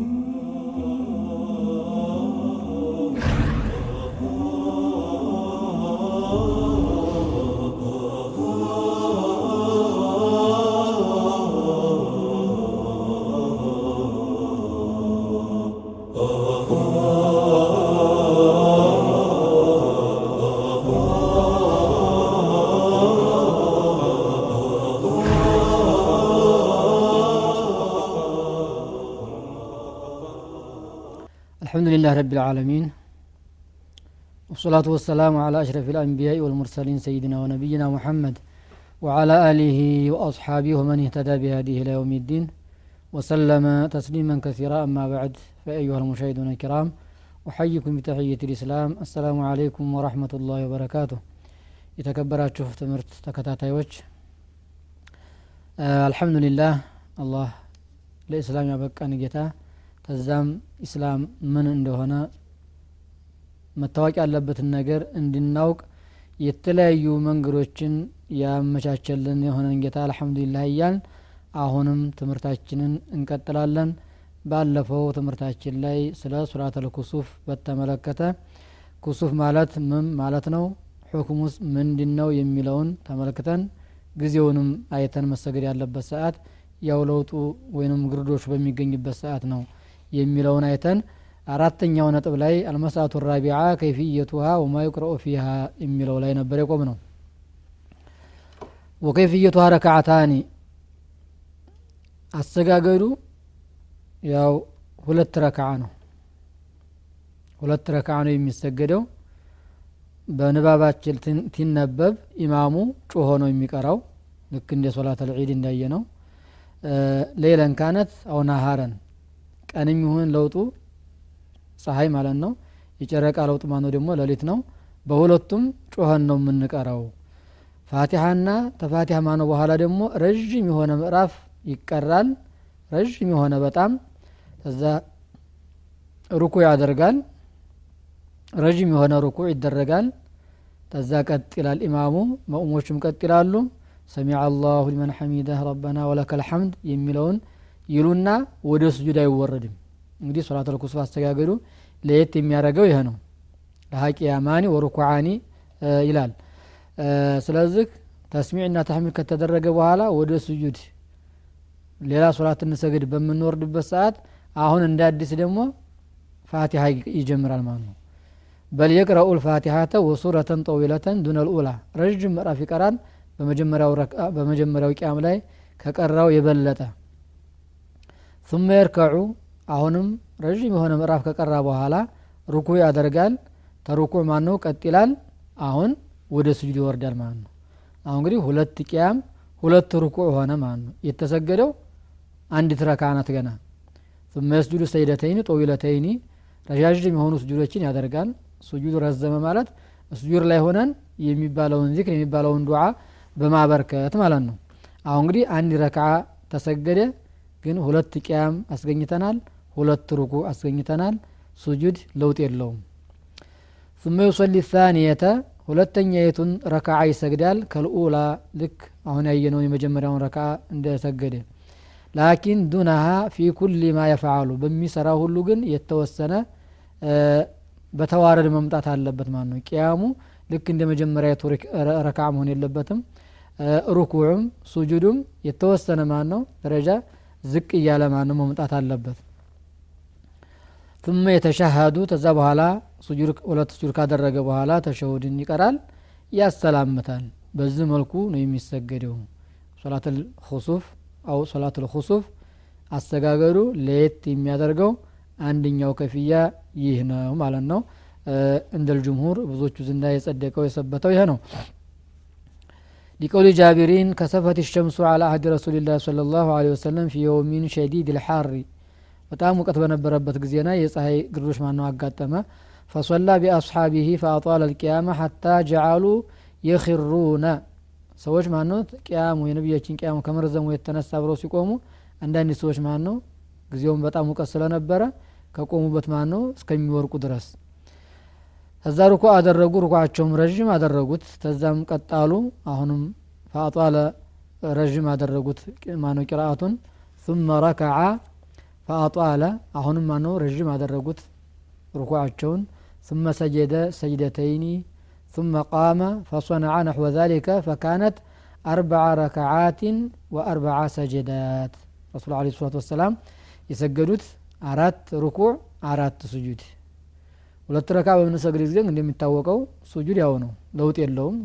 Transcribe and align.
Ooh. 0.00 0.67
الحمد 31.77 31.87
لله 31.87 32.11
رب 32.13 32.31
العالمين 32.33 32.85
والصلاة 34.49 34.87
والسلام 34.93 35.33
على 35.37 35.57
أشرف 35.61 35.85
الأنبياء 35.89 36.37
والمرسلين 36.39 36.97
سيدنا 36.97 37.37
ونبينا 37.41 37.85
محمد 37.95 38.35
وعلى 39.01 39.35
آله 39.51 39.79
وأصحابه 40.11 40.71
ومن 40.75 40.97
اهتدى 41.05 41.35
بهذه 41.43 41.75
إلى 41.81 41.91
يوم 41.97 42.11
الدين 42.11 42.43
وسلم 43.13 43.65
تسليما 43.95 44.35
كثيرا 44.45 44.77
أما 44.83 45.03
بعد 45.09 45.31
فأيها 45.65 45.97
المشاهدون 45.97 46.47
الكرام 46.51 46.87
أحييكم 47.49 47.91
بتحية 47.97 48.39
الإسلام 48.47 48.89
السلام 49.05 49.37
عليكم 49.51 49.85
ورحمة 49.95 50.31
الله 50.39 50.59
وبركاته 50.67 51.19
የተከበራችሁ 51.97 52.67
ትምህርት 52.79 53.09
ተከታታዮች 53.25 53.91
አልሐምዱሊላህ 56.07 56.71
አላህ 57.23 57.49
ለእስላም 58.31 58.69
ያበቃን 58.71 59.11
ጌታ 59.21 59.37
ከዛም 60.08 60.48
ኢስላም 60.84 61.22
ምን 61.54 61.66
እንደሆነ 61.72 62.12
መታወቅ 63.76 64.14
ያለበትን 64.20 64.68
ነገር 64.76 65.00
እንድናውቅ 65.20 65.78
የተለያዩ 66.40 67.04
መንገዶችን 67.26 67.94
ያመቻቸልን 68.38 69.40
የሆነን 69.46 69.76
ጌታ 69.82 69.98
አልሐምዱሊላህ 70.04 70.64
እያልን 70.70 70.98
አሁንም 71.62 72.00
ትምህርታችንን 72.18 72.92
እንቀጥላለን። 73.16 73.90
ባለፈው 74.44 75.04
ትምህርታችን 75.16 75.74
ላይ 75.84 75.98
ስለ 76.20 76.44
ሱራተል 76.50 76.86
ኩሱፍ 76.96 77.28
በተመለከተ 77.46 78.20
ኩሱፍ 79.02 79.32
ማለት 79.42 79.72
ምን 79.90 80.06
ማለት 80.20 80.46
ነው? 80.54 80.64
ሁክሙስ 81.12 81.54
ምንድን 81.74 82.12
ነው 82.18 82.28
የሚለውን 82.38 82.88
ተመልክተን 83.06 83.60
ጊዜውንም 84.16 84.68
አይተን 84.96 85.26
መሰገድ 85.32 85.64
ያለበት 85.68 86.06
ሰዓት 86.12 86.36
ያው 86.82 87.02
ለውጡ 87.10 87.30
ወይንም 87.76 88.02
ግርዶች 88.12 88.44
በሚገኝበት 88.50 89.16
ሰዓት 89.22 89.44
ነው 89.52 89.60
የሚለውን 90.12 90.64
አይተን 90.68 90.98
አራተኛው 91.46 92.08
ነጥብ 92.14 92.34
ላይ 92.42 92.54
አልመሳቱ 92.70 93.20
ራቢዓ 93.24 93.58
ከይፍየቱሃ 93.80 94.46
ወማ 94.62 94.82
ዩቅረኡ 94.86 95.12
ፊሃ 95.22 95.44
የሚለው 95.84 96.16
ላይ 96.24 96.32
ነበር 96.38 96.58
የቆም 96.62 96.82
ነው 96.88 96.96
ወከይፍየቱሃ 99.02 99.64
ረካዓታኒ 99.74 100.32
አሰጋገዱ 102.34 103.02
ያው 104.28 104.52
ሁለት 105.04 105.34
ረክዓ 105.44 105.68
ነው። 105.82 105.90
ሁለት 107.60 107.86
ረክዓ 107.94 108.16
ነው 108.26 108.32
የሚሰገደው። 108.34 109.02
በንባባችን 110.28 111.16
ትነበብ 111.54 112.14
ኢማሙ 112.44 112.74
ጮሆ 113.12 113.28
ነው 113.42 113.48
የሚቀራው። 113.50 113.98
ልክ 114.50 114.68
እንደ 114.76 114.86
ሶላት 114.96 115.20
አልዒድ 115.24 115.50
እንዳየ 115.54 115.82
ነው 115.94 116.02
ሌለን 117.42 117.72
ካነት 117.78 118.10
አው 118.32 118.40
ቀንም 119.78 119.98
ይሁን 120.04 120.30
ለውጡ 120.34 120.54
ፀሐይ 121.80 122.08
ማለት 122.14 122.36
ነው። 122.42 122.52
የጨረቃ 123.00 123.38
ለውጥ 123.48 123.62
ማነው 123.72 123.90
ደግሞ? 123.96 124.08
ሌሊት 124.20 124.42
ነው። 124.48 124.58
በሁለቱም 125.06 125.62
ጮኸን 125.94 126.22
ነው 126.28 126.36
የምንቀራው 126.40 127.02
ፋቲሃና 127.90 128.48
ተፋቲሃ 128.80 129.18
ማነው? 129.26 129.46
በኋላ 129.52 129.70
ደግሞ 129.82 130.00
ረዥም 130.22 130.66
የሆነ 130.70 130.90
ምዕራፍ 131.00 131.32
ይቀራል። 131.64 132.28
ረዥም 132.90 133.28
የሆነ 133.34 133.54
በጣም 133.64 133.90
ከዛ 134.62 134.82
ሩኩ 136.30 136.54
ያደርጋል። 136.66 137.16
ረዥም 138.58 138.90
የሆነ 138.94 139.14
ሩኩ 139.24 139.38
ይደረጋል። 139.50 140.06
ተዛ 140.92 141.12
ቀጥ 141.28 141.50
ይላል 141.60 141.78
ኢማሙ 141.86 142.14
መእሙሞችም 142.52 142.98
ቀጥ 143.04 143.18
ይላሉ። 143.26 143.54
سمع 144.10 144.36
الله 144.44 144.84
لمن 144.92 145.10
حمده 145.16 145.58
ربنا 145.68 145.98
ولك 146.10 146.30
الحمد 146.40 146.74
የሚለውን 146.90 147.36
ይሉና 147.88 148.28
ወደ 148.70 148.84
ስጁድ 148.96 149.18
አይወረድም። 149.22 149.74
እንግዲህ 150.20 150.42
صلاة 150.48 150.68
الكسوف 150.74 151.00
አሰጋገዱ። 151.02 151.50
ለየት 152.04 152.32
የሚያደርገው 152.38 152.84
ይሄ 152.88 152.98
ነው። 153.08 153.14
لها 153.90 154.15
قيامان 154.15 154.64
وركوعان 154.74 155.26
ይላል። 156.08 156.32
ስለዚህ 157.46 157.84
ተስሚዕና 158.32 158.78
ተሕሚድ 158.88 159.12
ከተደረገ 159.18 159.66
በኋላ 159.76 160.02
ወደ 160.18 160.32
ስጁድ 160.46 160.78
ሌላ 162.00 162.24
ሶላት 162.36 162.60
እንሰግድ 162.66 163.04
በምንወርድበት 163.12 163.86
ሰዓት 163.92 164.16
አሁን 164.56 164.82
እንደ 164.88 165.00
አዲስ 165.08 165.30
ደግሞ 165.40 165.58
ፋቲሃ 166.52 166.82
ይጀምራል 167.18 167.62
ማለት 167.66 167.82
ነው። 167.88 167.94
በል 168.72 168.90
የቅረኡ 168.96 169.28
ልፋቲሃተ 169.36 169.92
ወሱረተን 170.06 170.60
ጠዊለተን 170.68 171.16
ዱነ 171.24 171.38
ልኡላ 171.46 171.68
ረዥም 172.00 172.32
ምዕራፍ 172.36 172.58
ይቀራል። 172.64 172.96
በመጀመሪያው 174.34 174.92
ቅያም 174.98 175.18
ላይ 175.26 175.36
ከቀራው 175.80 176.28
የበለጠ 176.36 176.80
ثم 178.48 178.68
የርከዑ 178.74 179.14
አሁንም 179.68 180.06
ረዥም 180.44 180.72
የሆነ 180.72 180.92
ምዕራፍ 181.00 181.20
ከቀራ 181.26 181.54
በኋላ 181.66 181.94
ሩኩ 182.48 182.68
ያደርጋል። 182.80 183.32
ተሩኩዕ 183.86 184.22
ማን 184.30 184.42
ነው 184.48 184.56
ቀጥ 184.64 184.80
ይላል። 184.88 185.10
አሁን 185.60 185.90
ወደ 186.30 186.48
ስጁድ 186.58 186.76
ይወርዳል 186.80 187.14
ማለት 187.20 187.38
ነው። 187.42 187.50
አሁን 188.04 188.18
እንግዲህ 188.20 188.40
ሁለት 188.46 188.78
ቅያም 188.90 189.16
ሁለት 189.62 189.92
ሩኩዕ 190.04 190.26
ሆነ 190.36 190.50
ማለት 190.62 190.82
ነው። 190.86 190.94
የተሰገደው 191.08 191.70
አንዲት 192.50 192.82
ረካ 192.88 193.02
ናት 193.16 193.30
ገና። 193.36 193.48
ثم 194.34 194.50
يسجد 194.52 194.82
سيدتين 194.86 195.38
ረዣዥም 196.66 197.14
የሆኑ 197.16 197.34
ስጁዶችን 197.42 197.82
ያደርጋል። 197.86 198.28
ስጁድ 198.62 198.94
ረዘመ 199.04 199.34
ማለት 199.46 199.68
ስጁድ 200.10 200.42
ላይ 200.50 200.58
ሆነን 200.64 200.90
የሚባለውን 201.26 201.88
ዚክር 201.96 202.12
የሚባለውን 202.16 202.62
ዱዓ 202.68 202.80
በማበርከት 203.36 204.14
ማለት 204.22 204.42
ነው። 204.48 204.56
አሁን 205.04 205.22
እንግዲህ 205.22 205.42
አንድ 205.56 205.70
ረክዓ 205.82 206.06
ተሰገደ። 206.52 207.00
ግን 207.67 207.77
ሁለት 207.85 208.13
ቅያም 208.25 208.55
አስገኝተናል 208.75 209.37
ሁለት 209.77 210.09
ሩኩ 210.19 210.33
አስገኝተናል 210.51 211.15
ሱጁድ 211.59 211.97
ለውጥ 212.21 212.37
የለውም 212.45 212.79
ثم 214.05 214.17
يصلي 214.29 214.59
الثانية 214.65 215.23
ሁለተኛይቱን 215.69 216.49
ረክዓ 216.73 216.97
ይሰግዳል 217.09 217.57
ከልኡላ 217.71 218.15
ልክ 218.61 218.77
አሁን 219.09 219.25
ያየነውን 219.31 219.65
የመጀመሪያውን 219.67 220.19
ረክዓ 220.25 220.45
እንደሰገደ 220.75 221.35
ላኪን 222.15 222.59
ዱናሃ 222.71 223.05
ፊ 223.35 223.45
ኩል 223.59 223.79
ማ 223.97 224.07
የፈዓሉ 224.11 224.49
በሚሰራ 224.63 225.07
ሁሉ 225.21 225.35
ግን 225.47 225.59
የተወሰነ 225.73 226.33
በተዋረድ 227.93 228.47
መምጣት 228.57 228.85
አለበት 228.93 229.27
ማለት 229.35 229.49
ነው 229.51 229.59
ቅያሙ 229.69 230.01
ልክ 230.53 230.65
እንደ 230.73 230.83
መጀመሪያ 230.91 231.31
ረክዓ 232.07 232.25
መሆን 232.35 232.49
የለበትም 232.53 232.99
ሩኩዑም 233.97 234.43
ሱጁዱም 234.73 235.17
የተወሰነ 235.47 236.01
ማን 236.11 236.27
ነው 236.33 236.41
ደረጃ 236.65 236.89
ዝቅ 237.48 237.70
እያለ 237.78 238.02
ማን 238.12 238.30
መምጣት 238.40 238.72
አለበት። 238.78 239.18
ثم 241.04 241.24
የተሻሃዱ 241.34 241.96
ተዛ 242.10 242.26
በኋላ 242.38 242.62
ሁለት 243.48 243.70
ሱጁድ 243.74 243.92
ካደረገ 243.98 244.36
በኋላ 244.48 244.72
ተሸሁድን 244.86 245.36
ይቀራል 245.42 245.76
ያሰላምታል። 246.32 247.24
በዚህ 247.58 247.84
መልኩ 247.92 248.12
ነው 248.32 248.40
የሚሰገደው። 248.40 249.14
ሶላት 249.82 250.06
ልኹሱፍ 250.16 250.84
አው 251.24 251.40
ሶላት 251.52 251.76
ልኹሱፍ 251.84 252.24
አሰጋገዱ 252.90 253.56
ለየት 253.86 254.22
የሚያደርገው 254.32 254.90
አንደኛው 255.40 255.92
ከፍያ 255.98 256.32
ይህ 256.82 256.98
ነው 257.10 257.32
ማለት 257.42 257.64
ነው። 257.72 257.80
እንደ 258.76 258.88
ልጅምሁር 258.98 259.38
ብዙዎቹ 259.50 259.76
ዝንዳ 259.88 260.06
የጸደቀው 260.12 260.64
የሰበተው 260.66 261.12
ይሄ 261.14 261.22
ነው 261.30 261.36
ሊቀውሊ 263.20 263.48
ጃቢሪን 263.58 264.08
ከሰፈት 264.18 264.58
ሸምሱ 264.66 264.96
አላ 265.10 265.22
አህድ 265.28 265.44
ረሱልላህ 265.54 265.96
صለ 266.04 266.18
ላሁ 266.32 266.48
ለ 266.64 266.68
ወሰለም 266.74 267.06
ፊ 267.12 267.22
የውሚን 267.24 267.64
ሸዲድ 267.74 268.08
ልሓሪ 268.16 268.52
በጣም 269.30 269.56
ሙቀት 269.58 269.76
በነበረበት 269.82 270.36
ጊዜና 270.42 270.68
የፀሐይ 270.78 271.18
ግርዶች 271.34 271.58
ማነው 271.64 271.84
አጋጠመ? 271.88 272.32
ፈሶላ 272.94 273.28
ቢአስሓቢህ 273.42 274.08
ፈአጣለ 274.22 274.62
ልቅያመ 274.70 275.08
ሐታ 275.20 275.44
ጀዓሉ 275.70 276.04
የኽሩነ 276.64 277.44
ሰዎች 278.20 278.46
ማነው? 278.54 278.78
ቅያሙ 279.06 279.38
የነቢያችን 279.50 279.98
ቅያሙ 280.00 280.16
ከመርዘሙ 280.26 280.66
የተነሳ 280.74 281.10
ብለው 281.24 281.36
ሲቆሙ 281.42 281.68
አንዳንድ 282.22 282.52
ሰዎች 282.62 282.78
ማን 282.86 283.02
ነው 283.08 283.16
ጊዜውም 283.70 284.00
በጣም 284.06 284.26
ሙቀት 284.30 284.48
ስለነበረ 284.54 285.02
ከቆሙበት 285.56 286.06
ማን 286.12 286.28
ነው 286.34 286.44
እስከሚወርቁ 286.56 287.14
ድረስ 287.24 287.46
ከዛ 288.85 288.99
ሩኩ 289.11 289.23
አደረጉ 289.37 289.73
ሩኩዓቸውም 289.85 290.31
ረዥም 290.41 290.69
አደረጉት 290.75 291.23
ተዛም 291.43 291.77
ቀጣሉ 291.89 292.31
አሁንም 292.71 293.01
ፈአጧለ 293.53 293.97
ረዥም 294.79 295.07
አደረጉት 295.13 295.59
ማነው 296.03 296.25
ቂራአቱን 296.31 296.73
ثم 297.25 297.47
ركع 297.65 297.97
ፈአጧለ 298.87 299.43
አሁንም 299.79 300.05
ማነው 300.11 300.33
ረዥም 300.43 300.69
አደረጉት 300.75 301.19
ርኩዓቸውን 302.01 302.61
ثم 303.07 303.25
سجد 303.41 303.73
سجدتين 303.99 304.63
ثم 305.35 305.53
قام 305.73 306.01
فصنع 306.29 306.73
نحو 306.89 307.03
ذلك 307.19 307.47
فكانت 307.59 308.15
أربع 308.65 309.03
ركعات 309.23 309.81
وأربع 310.35 310.77
سجدات 310.97 311.71
رسول 312.15 312.31
عليه 312.33 312.51
الصلاة 312.53 312.75
والسلام 312.79 313.13
يسجدوت 313.69 314.23
አራት 314.71 315.01
ሩኩዕ 315.23 315.49
አራት 315.83 316.19
ሱጁድ 316.31 316.61
ሁለት 317.68 317.88
ረካ 317.96 318.08
በምንሰግድ 318.18 318.60
ጊዜ 318.64 318.76
እንደሚታወቀው 318.84 319.58
ሱጁድ 319.90 320.18
ያው 320.22 320.34
ነው 320.42 320.50
ለውጥ 320.78 320.96
የለውም። 321.02 321.36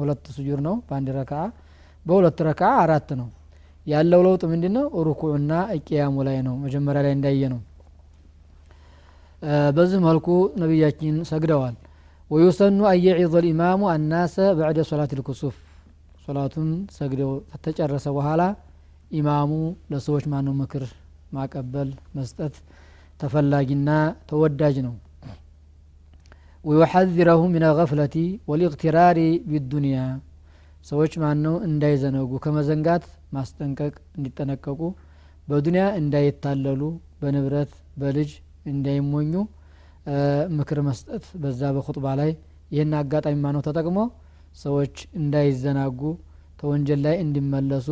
ሁለት 0.00 0.24
ሱጁድ 0.36 0.60
ነው 0.66 0.74
በአንድ 0.88 1.08
ረካ። 1.16 1.32
በሁለት 2.06 2.38
ረካ 2.48 2.62
አራት 2.82 3.08
ነው። 3.20 3.28
ያለው 3.86 4.20
ለውጥ 4.26 4.42
ምንድ 4.50 4.64
ነው 4.76 4.84
ሩኩዕና 5.06 5.52
እቅያሙ 5.76 6.16
ላይ 6.28 6.36
ነው 6.46 6.54
መጀመሪያ 6.64 7.00
ላይ 7.06 7.12
እንዳየ 7.16 7.42
ነው 7.54 7.60
በዚህ 9.76 10.00
መልኩ 10.04 10.26
ነቢያችን 10.60 11.14
ሰግደዋል። 11.30 11.74
ወዩሰኑ 12.30 12.80
አየዒዘ 12.90 13.34
ልኢማሙ 13.44 13.80
አናሰ 13.94 14.36
በዕደ 14.58 14.80
ሶላት 14.90 15.12
ልኩሱፍ 15.18 15.56
ሶላቱን 16.24 16.68
ሰግደው 16.96 17.30
ከተጨረሰ 17.50 18.06
በኋላ 18.16 18.42
ኢማሙ 19.12 19.50
ለሰዎች 19.92 20.24
ማነው 20.32 20.54
ምክር 20.60 20.84
ማቀበል 21.32 21.88
መስጠት 22.16 22.54
ተፈላጊና 23.20 23.90
ተወዳጅ 24.30 24.76
ነው 24.86 24.94
ወዩሐዚረሁ 26.64 27.40
ሚነ 27.52 27.66
ገፍለቲ 27.78 28.16
ወሊቅትራሪ 28.50 29.18
ቢዱንያ 29.50 29.96
ሰዎች 30.86 31.12
ማነው 31.22 31.54
እንዳይዘነጉ 31.68 32.30
ከመዘንጋት 32.44 33.04
ማስጠንቀቅ 33.36 33.94
እንዲጠነቀቁ 34.16 34.80
በዱንያ 35.48 35.84
እንዳይታለሉ 36.00 36.80
በንብረት 37.20 37.72
በልጅ 38.00 38.30
እንዳይሞኙ 38.72 39.32
ምክር 40.58 40.78
መስጠት 40.88 41.24
በዛ 41.42 41.72
በኹጥባ 41.76 42.06
ላይ 42.20 42.30
ይህን 42.70 42.96
አጋጣሚ 43.00 43.36
ማነው 43.44 43.62
ተጠቅሞ 43.68 43.98
ሰዎች 44.62 44.96
እንዳይዘናጉ 45.20 46.00
ተወንጀል 46.60 47.00
ላይ 47.06 47.16
እንዲመለሱ 47.24 47.88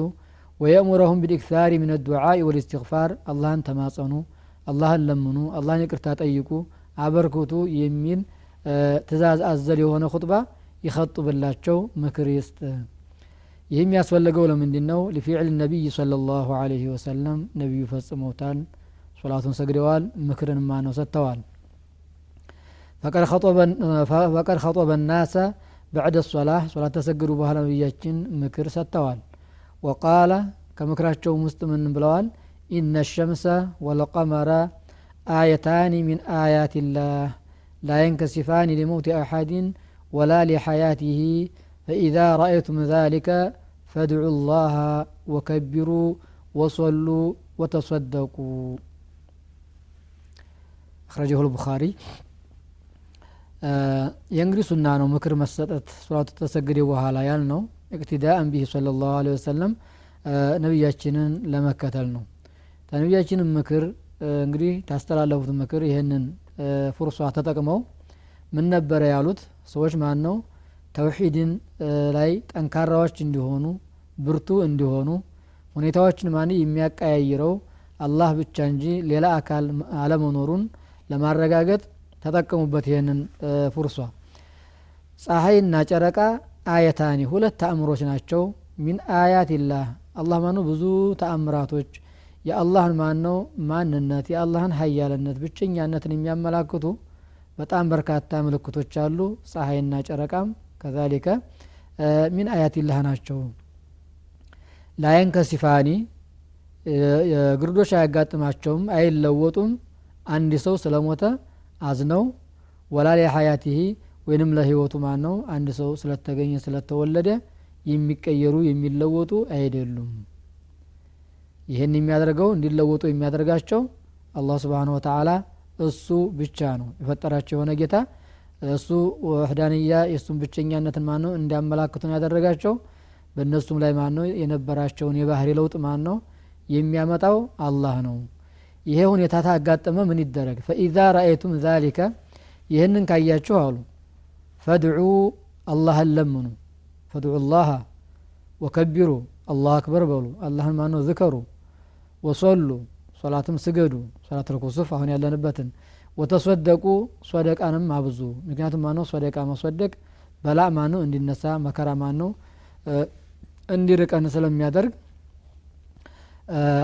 ወየእሙረሁም 0.61 1.20
ቢልእክታሪ 1.22 1.72
ምን 1.82 1.90
ዱዓኢ 2.06 2.40
ወልእስትግፋር 2.49 3.11
አላህን 3.32 3.62
ተማጸኑ 3.69 4.12
አላህን 4.67 5.05
ለምኑ 5.08 5.38
አላህን 5.58 5.82
ይቅርታ 5.87 6.08
ጠይቁ 6.22 6.50
አበርክቱ 7.05 7.52
የሚል 7.81 8.20
ትእዛዝ 9.08 9.40
አዘል 9.50 9.78
የሆነ 9.82 10.04
ኹጥባ 10.12 10.32
ይኸጡብላቸው 10.84 11.78
ምክር 12.02 12.28
ይስጥ። 12.34 12.58
ይህም 13.70 13.90
ያስፈለገው 13.96 14.44
ለምንድን 14.50 14.84
ነው 14.90 15.00
ሊፊዕል 15.16 15.48
ነቢይ 15.60 15.84
صለ 15.96 16.12
ላሁ 16.28 16.48
አለህ 16.58 16.82
ወሰለም 16.92 17.38
ነቢዩ 17.60 17.82
ፈጽመውታል 17.92 18.58
ሶላቱን 19.20 19.54
ሰግደዋል 19.58 20.02
ምክርን 20.28 20.60
ማነው 20.68 20.92
ሰጥተዋል። 20.98 21.40
ፈቀድ 24.34 24.58
ኸጦበ 24.62 24.90
ናሰ 25.02 25.34
በዕደ 25.92 26.16
ሶላህ 26.26 26.62
ሶላት 26.72 26.92
ተሰግዱ 26.96 27.30
በኋላ 27.38 27.58
ነቢያችን 27.64 28.16
ምክር 28.40 28.66
ሰጥተዋል። 28.74 29.18
ወቃለ 29.82 30.32
ከምክራቸውም 30.78 31.42
ውስጥ 31.46 31.60
ምን 31.70 31.84
ብለዋል? 31.94 32.26
ኢነ 32.70 32.94
ሸምሰ 33.10 33.44
ወልቀመረ 33.86 34.50
አየታኒ 35.32 35.94
ሚን 36.08 36.18
አያት 36.36 36.74
ላህ 36.88 37.28
لا 37.88 37.97
ينكسفان 38.05 38.69
لموت 38.81 39.09
أحد 39.09 39.73
ولا 40.17 40.41
لحياته 40.44 41.21
فإذا 41.87 42.27
رأيتم 42.43 42.77
ذلك 42.94 43.29
فادعوا 43.93 44.29
الله 44.35 44.75
وكبروا 45.32 46.15
وصلوا 46.55 47.35
وتصدقوا. 47.59 48.77
أخرجه 51.11 51.41
البخاري. 51.43 51.91
آه، 53.65 54.06
ينقري 54.38 54.62
سنانو 54.62 55.06
مكر 55.15 55.35
مسطت 55.35 55.87
صلاة 56.09 56.29
التسجري 56.32 56.82
وهالا 56.91 57.23
يالنو 57.29 57.61
اقتداء 57.94 58.37
به 58.53 58.62
صلى 58.75 58.91
الله 58.94 59.12
عليه 59.21 59.32
وسلم. 59.38 59.71
آه، 60.27 60.59
نبي 60.65 60.85
لما 61.53 61.73
كتلنو 61.81 62.23
تنبي 62.88 63.37
مكر 63.59 63.82
آه، 64.23 64.44
እንግዲህ 64.47 64.73
ታስተላለፉት 64.88 65.50
مكر 65.62 65.82
يهنن 65.93 66.25
ፉርሷ 66.96 67.28
ተጠቅመው 67.36 67.78
ምን 68.52 68.66
ነበረ 68.74 69.02
ያሉት 69.12 69.40
ሰዎች 69.72 69.94
ማን 70.02 70.18
ነው 70.26 70.36
ተውሒድን 70.96 71.50
ላይ 72.16 72.30
ጠንካራዎች 72.52 73.16
እንዲሆኑ 73.24 73.64
ብርቱ 74.18 74.48
እንዲሆኑ 74.66 75.08
ሁኔታዎችን 75.76 76.32
ማን 76.34 76.50
የሚያቀያይረው? 76.56 77.52
አላህ 78.00 78.30
ብቻ 78.38 78.56
እንጂ 78.72 78.84
ሌላ 79.10 79.26
አካል 79.38 79.64
አለመኖሩን 80.02 80.62
ለማረጋገጥ 81.10 81.82
ተጠቀሙበት 82.22 82.84
ይህንን 82.90 83.18
ፉርሷ 83.74 83.96
ፀሐይና 85.20 85.74
ጨረቃ 85.90 86.18
አየታኒ 86.74 87.20
ሁለት 87.32 87.54
ተአምሮች 87.60 88.00
ናቸው። 88.10 88.42
ሚን 88.84 88.98
አያትላህ 89.18 89.86
አላህ 90.20 90.38
ማነው? 90.44 90.62
ብዙ 90.70 90.82
ተአምራቶች 91.20 91.90
የአላህን 92.44 92.92
ማነው? 93.00 93.37
ማንነት 93.70 94.26
የአላህን 94.32 94.72
ሀያልነት 94.78 95.37
ብቸኛነትን 95.42 96.12
የሚያመላክቱ 96.14 96.84
በጣም 97.58 97.84
በርካታ 97.92 98.40
ምልክቶች 98.46 98.92
አሉ። 99.02 99.19
ፀሐይና 99.50 99.94
ጨረቃም 100.08 100.48
ከዛሊከ 100.82 101.26
ሚን 102.37 102.48
አያትላህ 102.54 102.98
ናቸው። 103.06 103.38
ላየንከሲፋኒ 104.98 105.88
ግርዶች 107.60 107.90
አያጋጥማቸውም 107.96 108.84
አይለወጡም። 108.96 109.70
አንድ 110.26 110.52
ሰው 110.64 110.75
ስለሞተ 110.82 111.22
አዝነው። 111.81 112.22
ወላ 112.90 113.08
ሊሀያቲህ 113.19 113.81
ወይንም 114.26 114.50
ለህይወቱ 114.56 114.94
ማን 115.04 115.20
ነው 115.26 115.36
አንድ 115.54 115.69
ሰው 115.78 115.90
ስለተገኘ 116.00 116.52
ስለተወለደ 116.64 117.28
የሚቀየሩ 117.86 118.56
የሚለወጡ 118.69 119.32
አይደሉም 119.56 120.10
ይህን 121.68 121.94
የሚያደርገው 121.98 122.48
እንዲለወጡ 122.54 123.02
የሚያደርጋቸው 123.10 123.80
አላህ 124.34 124.56
ስብሓን 124.64 124.90
ወተላ 124.94 125.30
እሱ 125.82 126.06
ብቻ 126.38 126.58
ነው። 126.80 126.88
የፈጠራቸው 127.00 127.54
የሆነ 127.56 127.72
ጌታ 127.80 127.94
እሱ 128.70 128.88
ወህዳንያ 129.26 129.78
የእሱን 130.10 130.38
ብቸኛነትን 130.42 131.04
ማን 131.06 131.22
ነው 131.24 131.32
እንዲያመላክቱን 131.38 132.12
ያደረጋቸው። 132.16 132.74
በእነሱም 133.36 133.78
ላይ 133.82 133.92
ማን 133.98 134.12
ነው 134.18 134.24
የነበራቸውን 134.40 135.16
የባህሪ 135.20 135.50
ለውጥ 135.58 135.74
ማን 135.84 136.00
ነው 136.08 136.16
የሚያመጣው 136.68 137.36
አላህ 137.66 137.96
ነው። 138.06 138.16
ይሄ 138.86 139.00
ሁኔታ 139.12 139.34
ታጋጠመ 139.46 139.98
ምን 140.08 140.18
ይደረግ? 140.22 140.58
ፈኢዛ 140.66 140.96
ረአይቱም 141.16 141.52
ዛሊከ 141.64 141.98
ይህንን 142.70 143.05
ካያችሁ 143.10 143.56
አሉ። 143.62 143.76
ፈድዑ 144.67 145.00
አላህን 145.67 146.10
ለምኑ። 146.17 146.46
ፈድዑ 147.14 147.34
ላሃ 147.52 147.70
ወከቢሩ 148.60 149.10
አላህ 149.50 149.72
አክበር 149.78 150.02
በሉ። 150.10 150.26
አላህን 150.46 150.74
ማነው? 150.80 151.00
ዝከሩ 151.08 151.34
ወሰሉ 152.22 152.69
ሶላትም 153.22 153.56
ስገዱ። 153.64 153.94
ሶላት 154.26 154.48
ልኩሱፍ 154.54 154.88
አሁን 154.96 155.08
ያለንበትን። 155.14 155.69
ወተሰደቁ 156.19 156.84
ሶደቃንም 157.30 157.86
አብዙ። 157.96 158.19
ምክንያቱም 158.48 158.82
ማነው? 158.86 159.04
ሶደቃ 159.12 159.36
መስወደቅ 159.50 159.92
በላ 160.42 160.60
ማነው? 160.76 161.00
እንዲነሳ 161.06 161.44
መከራ 161.66 161.88
ማነው? 162.02 162.30
እንዲርቀን 163.70 164.24
ስለሚያደርግ 164.34 164.92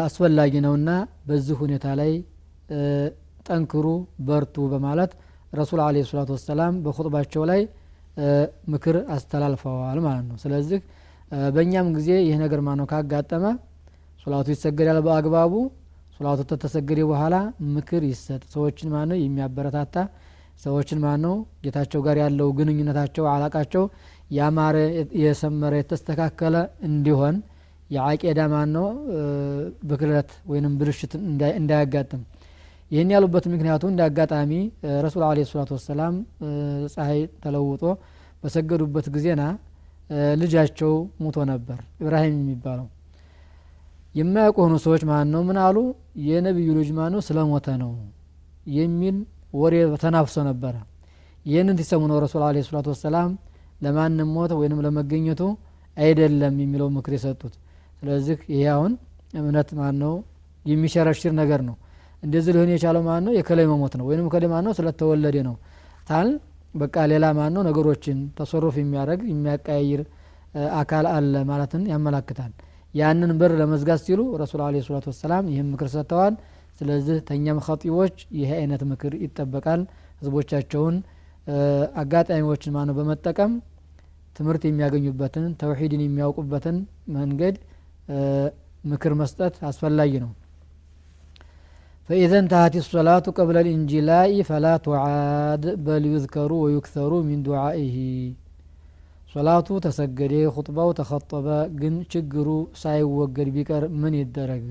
አስፈላጊ 0.06 0.52
ነውና 0.64 0.90
በዚህ 1.28 1.56
ሁኔታ 1.62 1.87
ላይ 2.00 2.11
ጠንክሩ 3.49 3.87
በርቱ 4.28 4.56
በማለት 4.73 5.11
ረሱል 5.52 5.80
አለ 5.85 5.96
ሰላቱ 6.08 6.30
ወሰላም 6.37 6.75
በኹጥባቸው 6.85 7.42
ላይ 7.50 7.61
ምክር 8.73 8.96
አስተላልፈዋል 9.14 9.99
ማለት 10.06 10.25
ነው። 10.30 10.37
ስለዚህ 10.44 10.78
በእኛም 11.52 11.88
ጊዜ 11.97 12.11
ይህ 12.23 12.37
ነገር 12.42 12.61
ማነው 12.66 12.87
ካጋጠመ 12.90 13.45
ሶላቱ 14.25 14.47
ይሰገዳል 14.54 14.99
በአግባቡ። 15.06 15.52
ሶላቱ 16.16 16.40
ተተሰገደ 16.50 17.00
በኋላ 17.11 17.35
ምክር 17.75 18.02
ይሰጥ። 18.11 18.42
ሰዎችን 18.54 18.88
ማነው 18.95 19.18
የሚያበረታታ? 19.21 19.97
ሰዎችን 20.64 20.99
ማነው 21.04 21.35
ጌታቸው 21.64 22.00
ጋር 22.06 22.16
ያለው 22.23 22.49
ግንኙነታቸው 22.59 23.25
አላቃቸው 23.33 23.85
ያማረ 24.30 24.76
የሰመረ 25.23 25.73
የተስተካከለ 25.80 26.56
እንዲሆን 26.88 27.37
የአቄዳ 27.90 28.40
ማን 28.52 28.71
ነው 28.76 28.87
ብክለት 29.90 30.30
ወይንም 30.50 30.73
ብልሽት 30.78 31.12
እንዳያጋጥም። 31.59 32.23
ይህን 32.90 33.11
ያሉበት 33.14 33.45
ምክንያቱ 33.52 33.85
እንደ 33.92 34.00
አጋጣሚ 34.09 34.50
ረሱል 35.04 35.23
አለ 35.28 35.45
ሰላቱ 35.50 35.71
ወሰላም 35.78 36.14
ፀሐይ 36.95 37.21
ተለውጦ 37.45 37.83
በሰገዱበት 38.42 39.06
ጊዜና 39.14 39.42
ልጃቸው 40.41 40.93
ሙቶ 41.21 41.37
ነበር። 41.51 41.79
ኢብራሂም 42.03 42.35
የሚባለው 42.41 42.87
የማያውቁ 44.15 44.59
ሆኑ 44.65 44.75
ሰዎች 44.85 45.03
ማን 45.09 45.27
ነው 45.35 45.41
ምን 45.49 45.59
አሉ? 45.63 45.77
የነቢዩ 46.27 46.69
ልጅ 46.79 46.91
ማን 46.99 47.11
ነው 47.15 47.21
ስለሞተ 47.27 47.67
ነው 47.83 47.91
የሚል 48.77 49.17
ወሬ 49.55 49.75
ተናፍሶ 50.03 50.37
ነበረ። 50.49 50.75
ይህንን 51.47 51.77
ሲሰሙ 51.81 52.03
ነው 52.11 52.17
ረሱል 52.25 52.43
አለ 52.47 52.63
ሰላቱ 52.69 52.87
ወሰላም 52.95 53.31
ለማንም 53.83 54.29
ሞት 54.37 54.53
ወይንም 54.61 54.79
ለመገኘቱ 54.87 55.43
አይደለም 55.97 56.55
የሚለው 56.63 56.89
ምክር 56.97 57.13
የሰጡት። 57.17 57.55
ስለዚህ 58.01 58.39
ይሄ 58.55 58.63
አሁን 58.75 58.93
እምነት 59.35 59.69
ማን 59.79 59.95
ነው 60.03 60.15
የሚሸረሽር 60.65 61.33
ነገር 61.41 61.61
ነው። 61.69 61.77
እንደዚህ 62.23 62.53
ሊሆን 62.57 62.71
የቻለው 62.75 63.03
ማን 63.09 63.23
ነው 63.27 63.33
የከላይ 63.39 63.67
መሞት 63.73 63.95
ነው 64.01 64.05
ወይም 64.09 64.27
ከላይ 64.33 64.49
ማን 64.53 64.65
ነው 64.67 64.73
ስለተወለደ 64.79 65.37
ነው። 65.49 65.55
ታል 66.09 66.29
በቃ 66.76 66.97
ሌላ 67.12 67.26
ማን 67.37 67.52
ነው 67.56 67.62
ነገሮችን 67.68 68.18
ተሰሩፍ 68.38 68.75
የሚያደርግ 68.80 69.23
የሚያቀያይር 69.30 70.02
አካል 70.80 71.06
አለ 71.12 71.35
ማለትን 71.50 71.83
ያመላክታል። 71.92 72.52
ያንን 72.95 73.33
በር 73.40 73.52
ለመዝጋት 73.61 74.00
ሲሉ 74.06 74.21
ረሱል 74.42 74.61
አለ 74.66 74.76
ሰላቱ 74.87 75.06
ወሰላም 75.12 75.45
ይህም 75.52 75.68
ምክር 75.73 75.88
ሰጥተዋል። 75.95 76.35
ስለዚህ 76.78 77.18
ተኛም 77.28 77.59
ኸጢቦች 77.66 78.16
ይህ 78.38 78.50
አይነት 78.59 78.83
ምክር 78.90 79.12
ይጠበቃል። 79.25 79.83
ህዝቦቻቸውን 80.21 80.97
አጋጣሚዎችን 82.02 82.75
ማነው 82.76 82.95
በመጠቀም 82.99 83.52
ትምህርት 84.37 84.62
የሚያገኙበትን 84.68 85.45
ተውሂድን 85.61 86.02
የሚያውቁበትን 86.04 86.78
መንገድ 87.16 87.56
ምክር 88.85 89.12
መስጠት 89.21 89.54
አስፈላጊ 89.68 90.12
ነው 90.25 90.30
فإذا 92.09 92.47
انتهت 92.50 92.75
الصلاة 92.87 93.26
قبل 93.37 93.57
الانجلاء 93.66 94.33
فلا 94.49 94.66
تعاد 94.85 95.64
بل 95.85 96.05
يذكر 96.11 96.50
ويكثر 96.64 97.12
من 97.28 97.40
دعائه 97.47 97.97
ሶላቱ 99.35 99.69
ተሰገደ 99.85 100.35
ኹጥባው 100.57 100.90
ተኸጠበ 100.99 101.47
ግን 101.81 101.95
ችግሩ 102.13 102.49
ሳይወገድ 102.83 103.49
ቢቀር 103.57 103.85
ምን 104.03 104.15
ይደረግ 104.21 104.67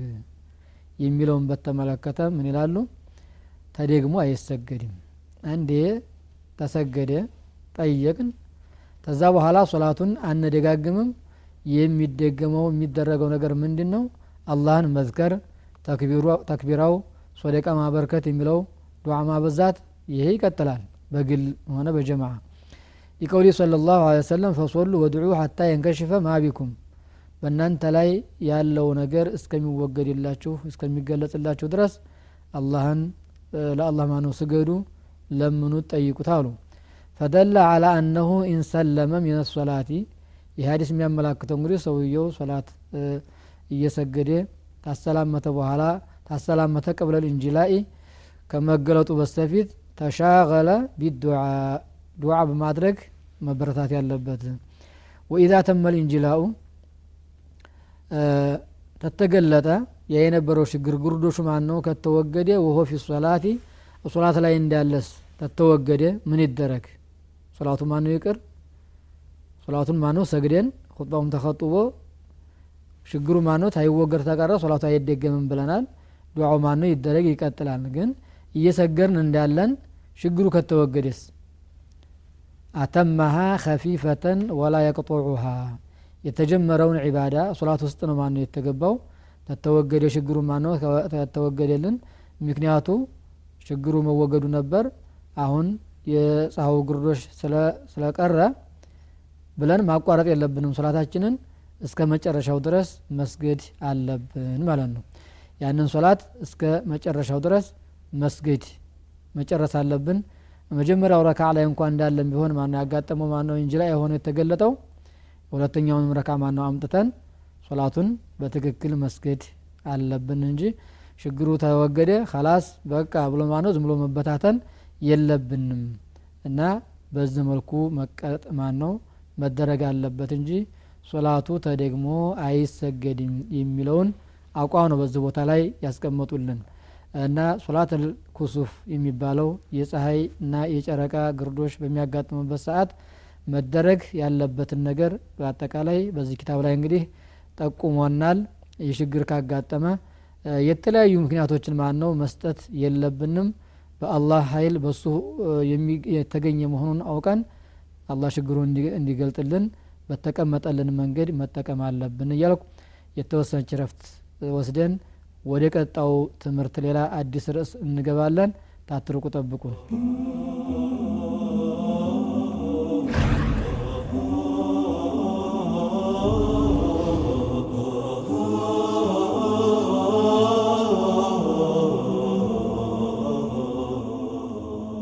የሚለውን 0.98 1.44
በተመለከተ 1.50 2.28
ምን 2.36 2.46
ይላሉ? 2.50 2.74
ተደግሞ 3.76 4.14
አይሰገድም። 4.22 4.94
አንዴ 5.46 5.70
ተሰገደ 6.58 7.12
ጠበቅን። 7.76 8.30
ከዛ 9.06 9.22
በኋላ 9.36 9.58
ሶላቱን 9.72 10.12
አነደጋግምም 10.28 11.10
የሚደገመው 11.72 12.66
የሚደረገው 12.70 13.28
ነገር 13.34 13.54
ምንድን 13.62 13.90
ነው 13.94 14.04
አላህን 14.46 14.88
መዝከር 14.96 15.32
ተክቢራው 16.50 16.94
ሶደቃ 17.36 17.66
ማበርከት 17.78 18.24
የሚለው 18.30 18.58
ዱዓ 19.04 19.18
ማበዛት 19.28 19.76
ይሄ 20.14 20.26
ይቀጥላል። 20.36 20.82
በግል 21.12 21.42
ሆነ 21.74 21.88
በጀማዓ። 21.96 22.32
ሊቀውሊ 23.20 23.48
صለ 23.58 23.72
ላሁ 23.80 24.00
ለ 24.06 24.16
ወሰለም 24.16 24.52
ፈሶሉ 24.58 24.92
ወድዑ 25.02 25.28
ሐታ 25.40 25.58
የንከሽፈ 25.68 26.12
ማቢኩም 26.26 26.70
በእናንተ 27.42 27.82
ላይ 27.96 28.08
ያለው 28.48 28.88
ነገር 28.98 29.26
እስከሚወገድላችሁ 29.36 30.54
እስከሚገለጽላችሁ 30.70 31.66
ድረስ 31.74 31.92
አላህን 32.58 33.00
ለአላህ 33.78 34.06
ማነው 34.12 34.32
ስገዱ 34.38 34.70
ለምኑት 35.32 35.86
ጠይቁት 35.92 36.28
አሉ። 36.36 36.46
ፈደለ 37.20 37.56
አላ 37.66 37.86
አነሁ 37.98 38.30
ኢንሰለመ 38.50 39.12
ሚን 39.24 39.38
ሶላቲ። 39.52 39.90
ይህ 40.58 40.66
ሀዲስ 40.70 40.90
የሚያመላክተው 40.92 41.56
እንግዲህ 41.58 41.78
ሰውየው 41.86 42.26
ሶላት 42.36 42.68
እየሰገደ 43.70 44.30
ታሰላመተ 44.84 45.46
በኋላ 45.56 45.82
ታሰላመተ 46.26 46.86
ቀብለል 46.98 47.24
እንጅላኢ 47.30 47.72
ከመገለጡ 48.50 49.10
በስተፊት 49.18 49.68
ተሻገለ 49.98 50.68
ቢዱዓ 51.00 51.38
ዱዓ 52.16 52.36
በማድረግ 52.48 52.96
መበረታት 53.46 53.90
ያለበት። 53.96 54.42
ወኢዛ 55.30 55.52
ተመል 55.68 55.94
እንጅላኡ 56.00 56.40
ተተገለጠ። 59.02 59.66
ያ 60.12 60.18
የነበረው 60.24 60.64
ችግር 60.72 60.94
ጉርዶሹ 61.04 61.36
ማን 61.46 61.62
ነው 61.70 61.78
ከተወገደ 61.86 62.50
ወሆ 62.66 62.78
ፊ 62.88 62.98
ሶላቲ 63.06 63.44
ሶላት 64.14 64.36
ላይ 64.44 64.52
እንዳለስ 64.60 65.06
ተተወገደ። 65.40 66.02
ምን 66.28 66.40
ይደረግ? 66.44 66.84
ሶላቱ 67.58 67.80
ማነው 67.90 68.12
ይቅር? 68.16 68.36
ሶላቱን 69.66 69.98
ማነው 70.02 70.24
ሰግደን? 70.32 70.66
ሁጥባውም 70.96 71.28
ተኸጥቦ 71.34 71.72
ችግሩ 73.06 73.36
ማነው? 73.48 73.68
ታይወገድ 73.76 74.22
ተቀረ 74.28 74.50
ሶላቱ 74.64 74.82
አይደገምም 74.90 75.44
ብለናል 75.50 75.84
ዱዓው 76.36 76.56
ማነው? 76.64 76.88
ይደረግ 76.92 77.26
ይቀጥላል። 77.30 77.84
ግን 77.96 78.08
እየሰገርን 78.54 79.16
እንዳለን 79.24 79.70
ችግሩ 80.18 80.46
ከተወገደስ? 80.54 81.20
አተመሃ 82.74 83.34
ከፊፈተን 83.64 84.40
ወላ 84.60 84.76
የቅጦዑሃ 84.86 85.44
የተጀመረውን 86.24 86.98
ዒባዳ 87.04 87.36
ሶላት 87.58 87.80
ውስጥ 87.86 88.00
ነው 88.08 88.16
ማነው 88.20 88.42
የተገባው? 88.44 88.94
ተተወገደ 89.48 90.04
ችግሩ 90.14 90.36
ማነው? 90.48 90.72
ተተወገደልን? 91.14 91.96
ምክንያቱ 92.40 92.88
ችግሩ 93.66 93.94
መወገዱ 94.08 94.44
ነበር። 94.56 94.84
አሁን 95.36 95.66
የፀሐው 96.06 96.76
ግርዶሽ 96.88 97.20
ስለቀረ 97.92 98.38
ብለን 99.56 99.82
ማቋረጥ 99.88 100.26
የለብንም 100.30 100.72
ሶላታችንን 100.78 101.34
እስከ 101.80 102.00
መጨረሻው 102.12 102.58
ድረስ 102.66 102.88
መስገድ 103.18 103.60
አለብን 103.88 104.60
ማለት 104.68 104.90
ነው 104.94 105.02
ያንን 105.60 105.86
ሶላት 105.92 106.20
እስከ 106.44 106.62
መጨረሻው 106.92 107.38
ድረስ 107.46 107.66
መስገድ 108.16 108.64
መጨረስ 109.34 109.72
አለብን። 109.80 110.18
መጀመሪያው 110.70 111.22
ረካ 111.28 111.40
ላይ 111.56 111.64
እንኳን 111.68 111.90
እንዳለን 111.92 112.28
ቢሆን 112.32 112.52
ማነው 112.58 112.78
ያጋጠመው? 112.80 113.28
ማነው 113.34 113.56
እንጂ 113.62 113.72
ላይ 113.80 113.88
የሆነ 113.92 114.12
የተገለጠው? 114.18 114.72
ሁለተኛውን 115.52 116.06
ረካ 116.18 116.30
ማነው 116.42 116.64
አምጥተን 116.68 117.08
ሶላቱን 117.68 118.08
በትክክል 118.40 118.92
መስገድ 119.02 119.42
አለብን 119.86 120.40
እንጂ 120.48 120.62
ችግሩ 121.20 121.48
ተወገደ 121.62 122.10
ከላስ 122.30 122.64
በቃ 122.92 123.14
ብሎ 123.32 123.42
ማነው 123.52 123.70
ዝም 123.76 123.84
ብሎ 123.86 123.92
መበታተን 124.02 124.56
የለብንም። 125.00 125.82
እና 126.48 126.60
በዚህ 127.14 127.44
መልኩ 127.50 127.70
መቀጥ 127.98 128.42
ማን 128.58 128.74
ነው 128.82 128.92
መደረግ 129.38 129.80
አለበት 129.88 130.30
እንጂ 130.38 130.50
ሶላቱ 131.10 131.48
ተደግሞ 131.64 132.06
አይሰገድም 132.46 133.34
የሚለውን 133.58 134.08
አቋም 134.56 134.86
ነው 134.92 134.98
በዚህ 135.00 135.20
ቦታ 135.24 135.38
ላይ 135.50 135.62
ያስቀመጡልን። 135.84 136.60
እና 137.20 137.38
ሶላት 137.64 137.90
ኩሱፍ 138.36 138.72
የሚባለው 138.92 139.48
የፀሐይ 139.76 140.20
እና 140.42 140.54
የጨረቃ 140.72 141.14
ግርዶሽ 141.38 141.74
በሚያጋጥምበት 141.82 142.60
ሰዓት 142.66 142.90
መደረግ 143.46 144.00
ያለበትን 144.20 144.80
ነገር 144.88 145.12
በአጠቃላይ 145.38 145.98
በዚህ 146.16 146.36
ኪታብ 146.40 146.60
ላይ 146.66 146.74
እንግዲህ 146.78 147.02
ጠቁሞናል። 147.58 148.38
የችግር 148.84 149.22
ካጋጠመ 149.28 149.84
የተለያዩ 150.64 151.14
ምክንያቶችን 151.22 151.76
ማን 151.78 151.96
ነው 152.02 152.10
መስጠት 152.20 152.58
የለብንም። 152.82 153.48
በአላህ 154.00 154.42
ኃይል 154.52 154.74
በሱ 154.84 155.04
የተገኘ 156.16 156.60
መሆኑን 156.74 157.00
አውቀን 157.12 157.40
አላህ 158.08 158.30
ችግሩ 158.36 158.56
እንዲገልጥልን 158.98 159.64
በተቀመጠልን 160.08 160.90
መንገድ 161.00 161.28
መጠቀም 161.40 161.80
አለብን 161.86 162.30
እያልኩ 162.36 162.62
የተወሰነች 163.16 163.70
ረፍት 163.80 164.02
ወስደን 164.56 164.92
ወደ 165.44 165.64
ቀጣው 165.74 166.12
ትምህርት 166.42 166.76
ሌላ 166.86 166.98
አዲስ 167.18 167.46
ርዕስ 167.56 167.70
እንገባለን። 167.84 168.50
ታትርቁ 168.88 169.24
ጠብቁ 169.36 169.62